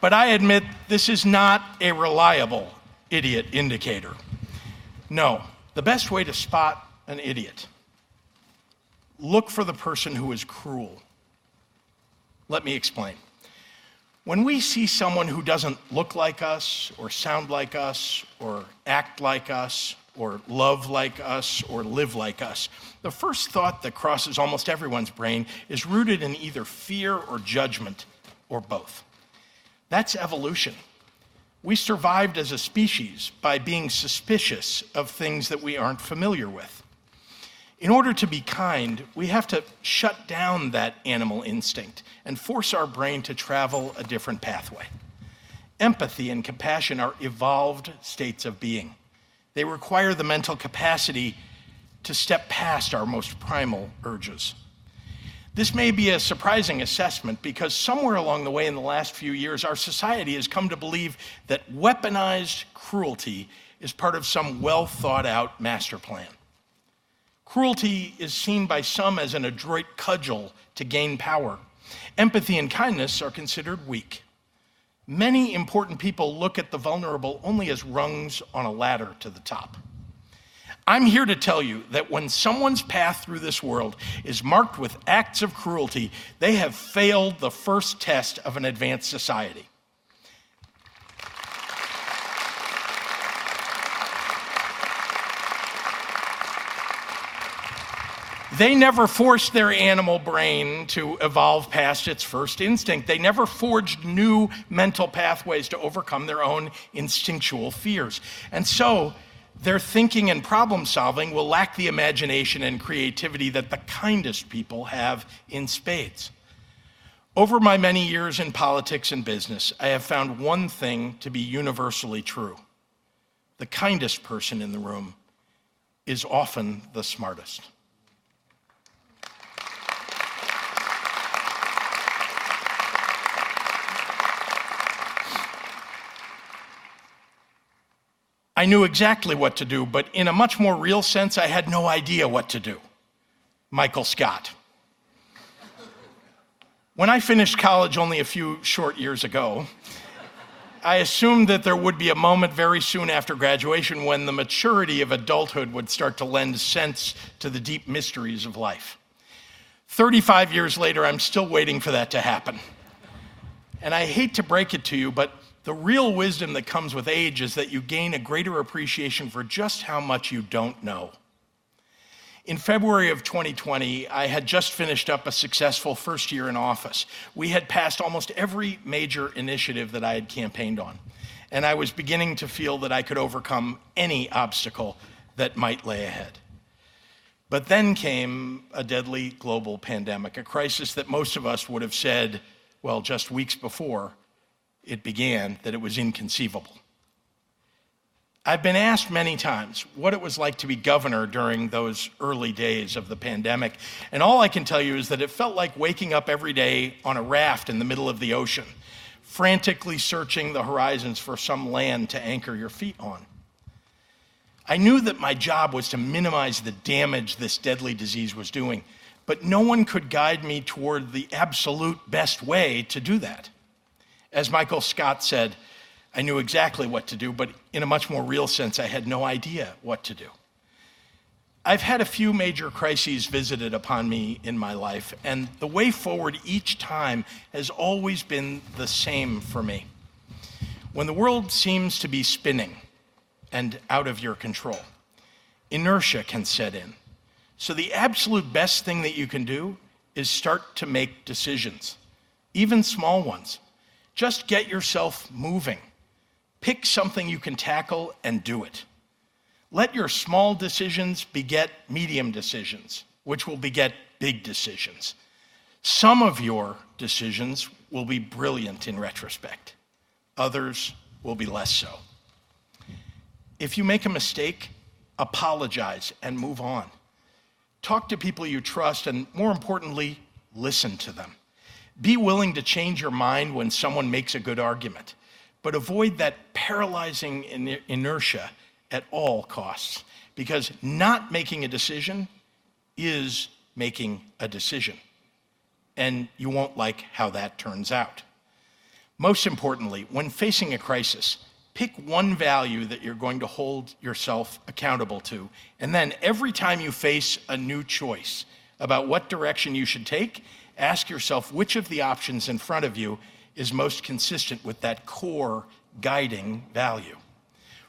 [0.02, 2.68] But I admit this is not a reliable
[3.10, 4.12] idiot indicator.
[5.08, 5.42] No,
[5.76, 7.68] the best way to spot an idiot
[9.18, 11.02] look for the person who is cruel.
[12.48, 13.14] Let me explain.
[14.24, 19.20] When we see someone who doesn't look like us, or sound like us, or act
[19.20, 22.68] like us, or love like us, or live like us,
[23.02, 28.06] the first thought that crosses almost everyone's brain is rooted in either fear or judgment,
[28.48, 29.04] or both.
[29.90, 30.74] That's evolution.
[31.66, 36.84] We survived as a species by being suspicious of things that we aren't familiar with.
[37.80, 42.72] In order to be kind, we have to shut down that animal instinct and force
[42.72, 44.84] our brain to travel a different pathway.
[45.80, 48.94] Empathy and compassion are evolved states of being.
[49.54, 51.36] They require the mental capacity
[52.04, 54.54] to step past our most primal urges.
[55.56, 59.32] This may be a surprising assessment because somewhere along the way in the last few
[59.32, 61.16] years, our society has come to believe
[61.46, 63.48] that weaponized cruelty
[63.80, 66.26] is part of some well thought out master plan.
[67.46, 71.58] Cruelty is seen by some as an adroit cudgel to gain power.
[72.18, 74.24] Empathy and kindness are considered weak.
[75.06, 79.40] Many important people look at the vulnerable only as rungs on a ladder to the
[79.40, 79.78] top.
[80.88, 84.96] I'm here to tell you that when someone's path through this world is marked with
[85.08, 89.68] acts of cruelty, they have failed the first test of an advanced society.
[98.56, 103.06] They never forced their animal brain to evolve past its first instinct.
[103.06, 108.22] They never forged new mental pathways to overcome their own instinctual fears.
[108.52, 109.14] And so,
[109.62, 114.84] their thinking and problem solving will lack the imagination and creativity that the kindest people
[114.86, 116.30] have in spades.
[117.36, 121.40] Over my many years in politics and business, I have found one thing to be
[121.40, 122.56] universally true
[123.58, 125.14] the kindest person in the room
[126.04, 127.62] is often the smartest.
[138.56, 141.68] I knew exactly what to do, but in a much more real sense, I had
[141.68, 142.80] no idea what to do.
[143.70, 144.50] Michael Scott.
[146.94, 149.66] When I finished college only a few short years ago,
[150.82, 155.02] I assumed that there would be a moment very soon after graduation when the maturity
[155.02, 158.96] of adulthood would start to lend sense to the deep mysteries of life.
[159.88, 162.58] 35 years later, I'm still waiting for that to happen.
[163.82, 165.32] And I hate to break it to you, but
[165.66, 169.42] the real wisdom that comes with age is that you gain a greater appreciation for
[169.42, 171.10] just how much you don't know.
[172.44, 177.04] In February of 2020, I had just finished up a successful first year in office.
[177.34, 181.00] We had passed almost every major initiative that I had campaigned on,
[181.50, 184.96] and I was beginning to feel that I could overcome any obstacle
[185.34, 186.38] that might lay ahead.
[187.50, 191.94] But then came a deadly global pandemic, a crisis that most of us would have
[191.94, 192.40] said,
[192.82, 194.12] well, just weeks before
[194.86, 196.78] it began, that it was inconceivable.
[198.48, 202.52] I've been asked many times what it was like to be governor during those early
[202.52, 203.72] days of the pandemic.
[204.12, 206.94] And all I can tell you is that it felt like waking up every day
[207.04, 208.64] on a raft in the middle of the ocean,
[209.22, 213.26] frantically searching the horizons for some land to anchor your feet on.
[214.68, 218.84] I knew that my job was to minimize the damage this deadly disease was doing,
[219.24, 223.50] but no one could guide me toward the absolute best way to do that.
[224.36, 225.56] As Michael Scott said,
[226.14, 229.08] I knew exactly what to do, but in a much more real sense, I had
[229.08, 230.28] no idea what to do.
[231.64, 235.90] I've had a few major crises visited upon me in my life, and the way
[235.90, 237.24] forward each time
[237.54, 239.86] has always been the same for me.
[240.92, 242.76] When the world seems to be spinning
[243.50, 244.80] and out of your control,
[245.70, 246.92] inertia can set in.
[247.56, 249.78] So, the absolute best thing that you can do
[250.14, 251.96] is start to make decisions,
[252.52, 253.60] even small ones.
[254.16, 255.78] Just get yourself moving.
[256.62, 258.84] Pick something you can tackle and do it.
[259.70, 265.14] Let your small decisions beget medium decisions, which will beget big decisions.
[265.82, 269.74] Some of your decisions will be brilliant in retrospect,
[270.36, 271.98] others will be less so.
[273.58, 274.70] If you make a mistake,
[275.18, 276.90] apologize and move on.
[277.82, 280.18] Talk to people you trust, and more importantly,
[280.54, 281.32] listen to them.
[282.00, 285.14] Be willing to change your mind when someone makes a good argument
[285.66, 287.42] but avoid that paralyzing
[287.88, 288.52] inertia
[288.92, 290.04] at all costs
[290.36, 292.28] because not making a decision
[292.96, 294.96] is making a decision.
[295.96, 298.22] And you won't like how that turns out.
[299.18, 301.38] Most importantly, when facing a crisis,
[301.74, 305.48] pick one value that you're going to hold yourself accountable to.
[305.80, 308.44] And then every time you face a new choice
[308.78, 310.44] about what direction you should take,
[310.76, 313.18] ask yourself which of the options in front of you
[313.54, 315.64] is most consistent with that core
[316.00, 317.16] guiding value.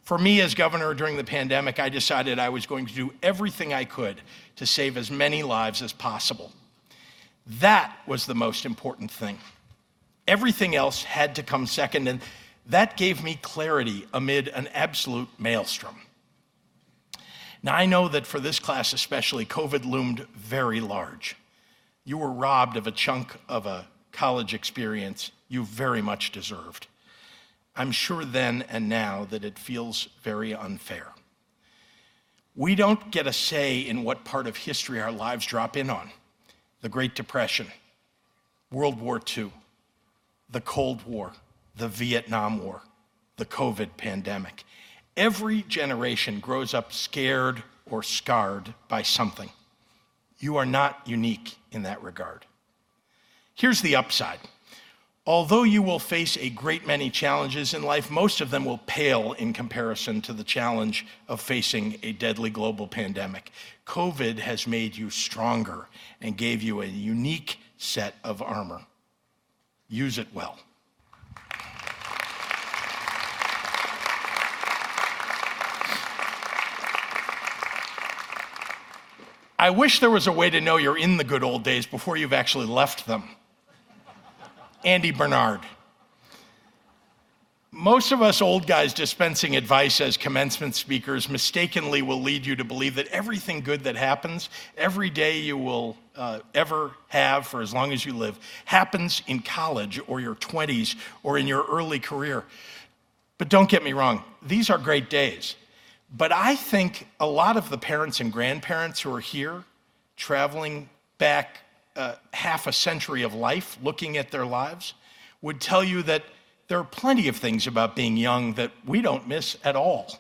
[0.04, 3.74] For me, as governor during the pandemic, I decided I was going to do everything
[3.74, 4.22] I could
[4.56, 6.54] to save as many lives as possible.
[7.60, 9.38] That was the most important thing.
[10.26, 12.22] Everything else had to come second, and
[12.68, 16.02] that gave me clarity amid an absolute maelstrom.
[17.62, 21.36] Now, I know that for this class especially, COVID loomed very large.
[22.08, 26.88] You were robbed of a chunk of a college experience you very much deserved.
[27.76, 31.08] I'm sure then and now that it feels very unfair.
[32.56, 36.12] We don't get a say in what part of history our lives drop in on
[36.80, 37.68] the Great Depression,
[38.72, 39.52] World War II,
[40.50, 41.34] the Cold War,
[41.76, 42.84] the Vietnam War,
[43.36, 44.64] the COVID pandemic.
[45.18, 49.50] Every generation grows up scared or scarred by something.
[50.40, 52.46] You are not unique in that regard.
[53.56, 54.40] Here's the upside
[55.26, 59.34] Although you will face a great many challenges in life, most of them will pale
[59.34, 63.52] in comparison to the challenge of facing a deadly global pandemic.
[63.86, 65.88] COVID has made you stronger
[66.22, 68.82] and gave you a unique set of armor.
[69.90, 70.60] Use it well.
[79.60, 82.16] I wish there was a way to know you're in the good old days before
[82.16, 83.24] you've actually left them.
[84.86, 85.62] Andy Bernard.
[87.72, 92.64] Most of us old guys dispensing advice as commencement speakers mistakenly will lead you to
[92.64, 97.74] believe that everything good that happens, every day you will uh, ever have for as
[97.74, 102.46] long as you live, happens in college or your 20s or in your early career.
[103.38, 105.56] But don't get me wrong, these are great days.
[106.16, 109.64] But I think a lot of the parents and grandparents who are here
[110.16, 111.60] traveling back
[111.96, 114.94] uh, half a century of life looking at their lives
[115.42, 116.24] would tell you that
[116.68, 120.20] there are plenty of things about being young that we don't miss at all.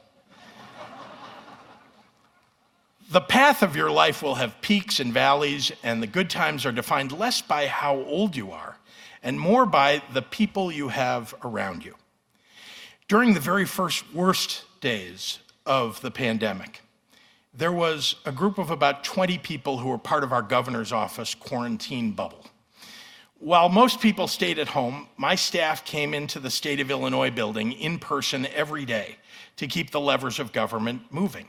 [3.11, 6.71] the path of your life will have peaks and valleys, and the good times are
[6.71, 8.77] defined less by how old you are
[9.23, 11.95] and more by the people you have around you.
[13.07, 16.81] During the very first worst days of the pandemic,
[17.53, 21.35] there was a group of about 20 people who were part of our governor's office
[21.35, 22.45] quarantine bubble.
[23.39, 27.71] While most people stayed at home, my staff came into the state of Illinois building
[27.71, 29.17] in person every day
[29.57, 31.47] to keep the levers of government moving.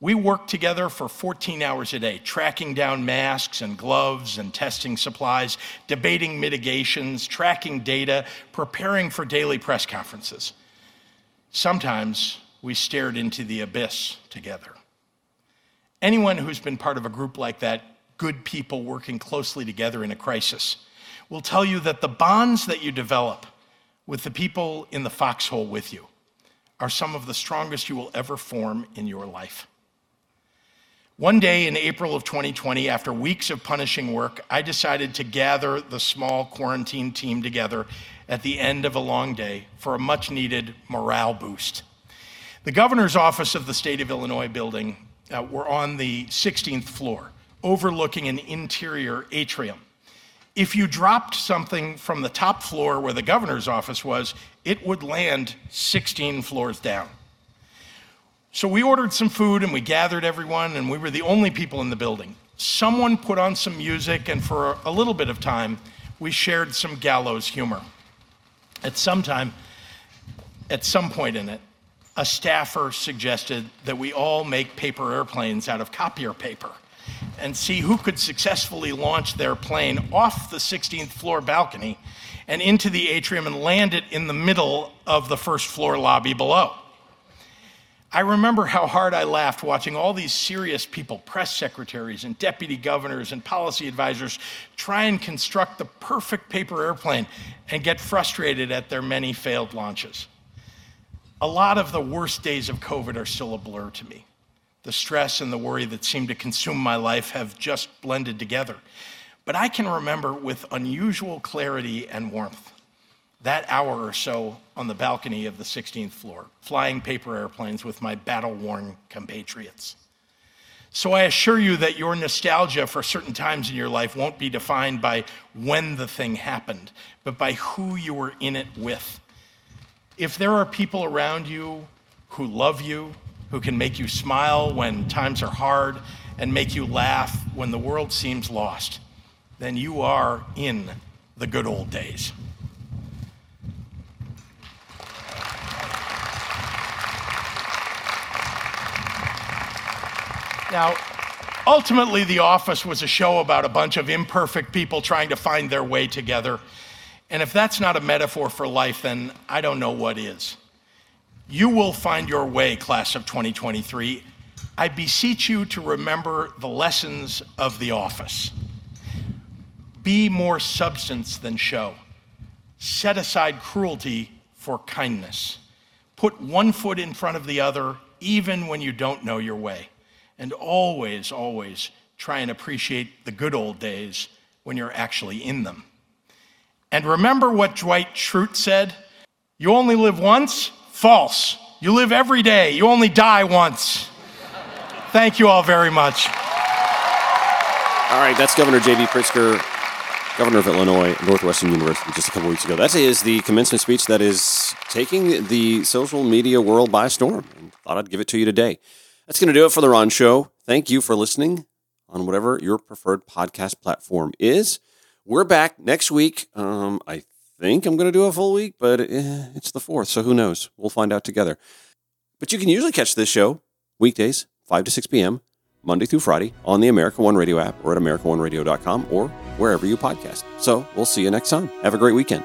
[0.00, 4.96] We worked together for 14 hours a day, tracking down masks and gloves and testing
[4.96, 5.58] supplies,
[5.88, 10.52] debating mitigations, tracking data, preparing for daily press conferences.
[11.50, 14.74] Sometimes we stared into the abyss together.
[16.00, 17.82] Anyone who's been part of a group like that,
[18.16, 20.76] good people working closely together in a crisis,
[21.28, 23.46] will tell you that the bonds that you develop
[24.06, 26.06] with the people in the foxhole with you
[26.80, 29.66] are some of the strongest you will ever form in your life.
[31.16, 35.80] One day in April of 2020, after weeks of punishing work, I decided to gather
[35.80, 37.86] the small quarantine team together
[38.28, 41.82] at the end of a long day for a much needed morale boost.
[42.64, 44.96] The governor's office of the state of Illinois building
[45.30, 47.30] uh, were on the 16th floor,
[47.62, 49.78] overlooking an interior atrium.
[50.56, 54.34] If you dropped something from the top floor where the governor's office was,
[54.64, 57.08] it would land 16 floors down.
[58.50, 61.80] So we ordered some food and we gathered everyone, and we were the only people
[61.80, 62.34] in the building.
[62.56, 65.78] Someone put on some music, and for a little bit of time,
[66.18, 67.80] we shared some gallows humor.
[68.82, 69.54] At some time,
[70.70, 71.60] at some point in it,
[72.18, 76.72] a staffer suggested that we all make paper airplanes out of copier paper
[77.38, 81.96] and see who could successfully launch their plane off the 16th floor balcony
[82.48, 86.34] and into the atrium and land it in the middle of the first floor lobby
[86.34, 86.72] below.
[88.10, 92.76] I remember how hard I laughed watching all these serious people, press secretaries and deputy
[92.76, 94.40] governors and policy advisors,
[94.76, 97.28] try and construct the perfect paper airplane
[97.70, 100.26] and get frustrated at their many failed launches.
[101.40, 104.24] A lot of the worst days of COVID are still a blur to me.
[104.82, 108.74] The stress and the worry that seemed to consume my life have just blended together.
[109.44, 112.72] But I can remember with unusual clarity and warmth
[113.42, 118.02] that hour or so on the balcony of the 16th floor, flying paper airplanes with
[118.02, 119.94] my battle worn compatriots.
[120.90, 124.50] So I assure you that your nostalgia for certain times in your life won't be
[124.50, 125.24] defined by
[125.54, 126.90] when the thing happened,
[127.22, 129.20] but by who you were in it with.
[130.18, 131.86] If there are people around you
[132.30, 133.12] who love you,
[133.52, 135.96] who can make you smile when times are hard
[136.38, 138.98] and make you laugh when the world seems lost,
[139.60, 140.90] then you are in
[141.36, 142.32] the good old days.
[150.72, 150.96] Now,
[151.64, 155.70] ultimately, The Office was a show about a bunch of imperfect people trying to find
[155.70, 156.58] their way together.
[157.30, 160.56] And if that's not a metaphor for life, then I don't know what is.
[161.48, 164.22] You will find your way, class of 2023.
[164.76, 168.50] I beseech you to remember the lessons of The Office.
[170.02, 171.94] Be more substance than show.
[172.78, 175.58] Set aside cruelty for kindness.
[176.16, 179.88] Put one foot in front of the other, even when you don't know your way
[180.38, 184.28] and always, always try and appreciate the good old days
[184.62, 185.84] when you're actually in them.
[186.90, 188.94] And remember what Dwight Schrute said?
[189.58, 190.70] You only live once?
[190.92, 191.58] False.
[191.80, 192.72] You live every day.
[192.72, 194.08] You only die once.
[195.12, 196.28] Thank you all very much.
[198.10, 199.04] All right, that's Governor J.B.
[199.06, 199.58] Pritzker,
[200.38, 202.74] Governor of Illinois, Northwestern University, just a couple weeks ago.
[202.74, 207.44] That is the commencement speech that is taking the social media world by storm.
[207.84, 208.78] Thought I'd give it to you today.
[209.26, 210.50] That's going to do it for the Ron Show.
[210.64, 211.66] Thank you for listening
[212.08, 214.80] on whatever your preferred podcast platform is.
[215.28, 216.46] We're back next week.
[216.54, 217.22] Um, I
[217.60, 220.32] think I'm going to do a full week, but eh, it's the fourth, so who
[220.32, 220.70] knows?
[220.78, 221.58] We'll find out together.
[222.40, 223.60] But you can usually catch this show
[223.98, 225.42] weekdays, 5 to 6 p.m.,
[225.82, 229.98] Monday through Friday on the America One Radio app or at AmericaOneRadio.com or wherever you
[229.98, 230.44] podcast.
[230.58, 231.68] So we'll see you next time.
[231.82, 232.42] Have a great weekend.